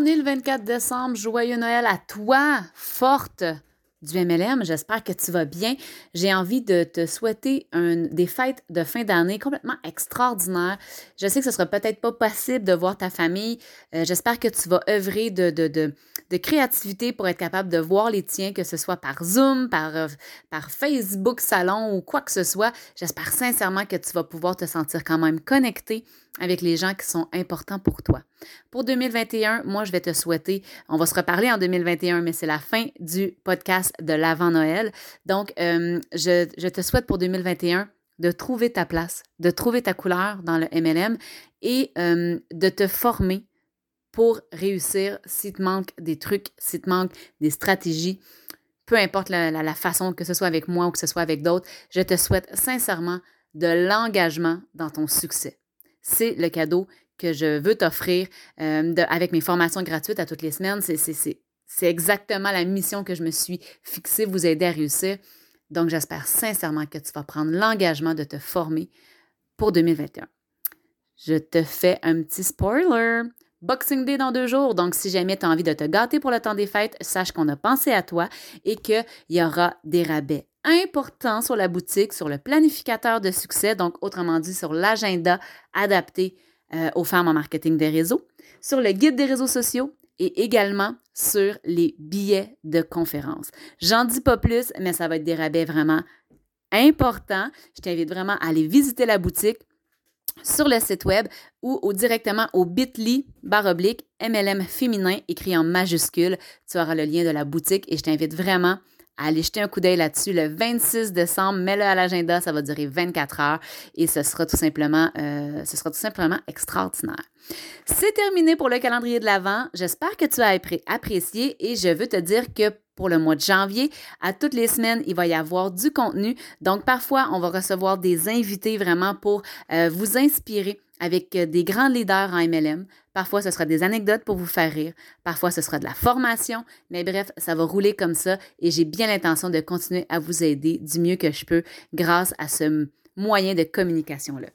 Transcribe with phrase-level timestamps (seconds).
[0.00, 1.16] On est le 24 décembre.
[1.16, 3.42] Joyeux Noël à toi, forte
[4.02, 4.64] du MLM.
[4.64, 5.74] J'espère que tu vas bien.
[6.14, 10.78] J'ai envie de te souhaiter des fêtes de fin d'année complètement extraordinaires.
[11.20, 13.58] Je sais que ce sera peut-être pas possible de voir ta famille.
[13.94, 15.92] Euh, j'espère que tu vas œuvrer de,
[16.36, 20.08] créativité pour être capable de voir les tiens, que ce soit par Zoom, par, euh,
[20.50, 22.72] par Facebook Salon ou quoi que ce soit.
[22.96, 26.04] J'espère sincèrement que tu vas pouvoir te sentir quand même connecté
[26.40, 28.22] avec les gens qui sont importants pour toi.
[28.70, 32.46] Pour 2021, moi, je vais te souhaiter, on va se reparler en 2021, mais c'est
[32.46, 34.92] la fin du podcast de l'avant-Noël.
[35.26, 37.88] Donc, euh, je, te souhaite pour 2021
[38.18, 41.16] de trouver ta place, de trouver ta couleur dans le MLM
[41.62, 43.46] et euh, de te former
[44.12, 48.20] pour réussir s'il te manque des trucs, s'il te manque des stratégies,
[48.86, 51.68] peu importe la, façon, que ce soit avec moi ou que ce soit avec d'autres,
[51.90, 53.20] je te souhaite sincèrement
[53.54, 55.58] de l'engagement dans ton succès.
[56.00, 58.28] C'est le cadeau que je veux t'offrir
[58.60, 60.80] euh, avec mes formations gratuites à toutes les semaines.
[60.80, 60.96] C'est
[61.82, 65.18] exactement la mission que je me suis fixée, vous aider à réussir.
[65.70, 68.90] Donc, j'espère sincèrement que tu vas prendre l'engagement de te former
[69.56, 70.26] pour 2021.
[71.16, 73.22] Je te fais un petit spoiler.
[73.60, 74.74] Boxing Day dans deux jours.
[74.74, 77.32] Donc, si jamais tu as envie de te gâter pour le temps des fêtes, sache
[77.32, 78.28] qu'on a pensé à toi
[78.64, 83.74] et qu'il y aura des rabais importants sur la boutique, sur le planificateur de succès,
[83.74, 85.40] donc autrement dit sur l'agenda
[85.72, 86.36] adapté
[86.74, 88.26] euh, aux femmes en marketing des réseaux,
[88.60, 93.50] sur le guide des réseaux sociaux et également sur les billets de conférence.
[93.80, 96.02] J'en dis pas plus, mais ça va être des rabais vraiment
[96.72, 97.50] importants.
[97.76, 99.58] Je t'invite vraiment à aller visiter la boutique
[100.42, 101.26] sur le site web
[101.62, 103.26] ou, directement au bit.ly
[103.64, 106.38] oblique MLM féminin écrit en majuscule.
[106.70, 108.78] Tu auras le lien de la boutique et je t'invite vraiment
[109.20, 111.58] Allez jeter un coup d'œil là-dessus le 26 décembre.
[111.58, 113.60] Mets-le à l'agenda, ça va durer 24 heures
[113.96, 117.24] et ce sera tout simplement, euh, ce sera tout simplement extraordinaire.
[117.84, 119.66] C'est terminé pour le calendrier de l'Avent.
[119.74, 123.40] J'espère que tu as apprécié et je veux te dire que pour le mois de
[123.40, 126.34] janvier, à toutes les semaines, il va y avoir du contenu.
[126.60, 129.42] Donc, parfois, on va recevoir des invités vraiment pour
[129.72, 132.86] euh, vous inspirer avec euh, des grands leaders en MLM.
[133.12, 134.92] Parfois, ce sera des anecdotes pour vous faire rire.
[135.24, 136.64] Parfois, ce sera de la formation.
[136.90, 140.42] Mais bref, ça va rouler comme ça et j'ai bien l'intention de continuer à vous
[140.42, 141.62] aider du mieux que je peux
[141.94, 144.48] grâce à ce moyen de communication-là.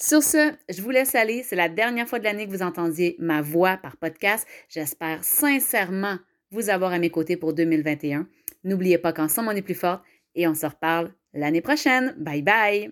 [0.00, 1.42] Sur ce, je vous laisse aller.
[1.42, 4.46] C'est la dernière fois de l'année que vous entendiez ma voix par podcast.
[4.68, 6.18] J'espère sincèrement
[6.50, 8.26] vous avoir à mes côtés pour 2021.
[8.64, 10.02] N'oubliez pas qu'ensemble, on est plus fort
[10.34, 12.14] et on se reparle l'année prochaine.
[12.18, 12.90] Bye bye!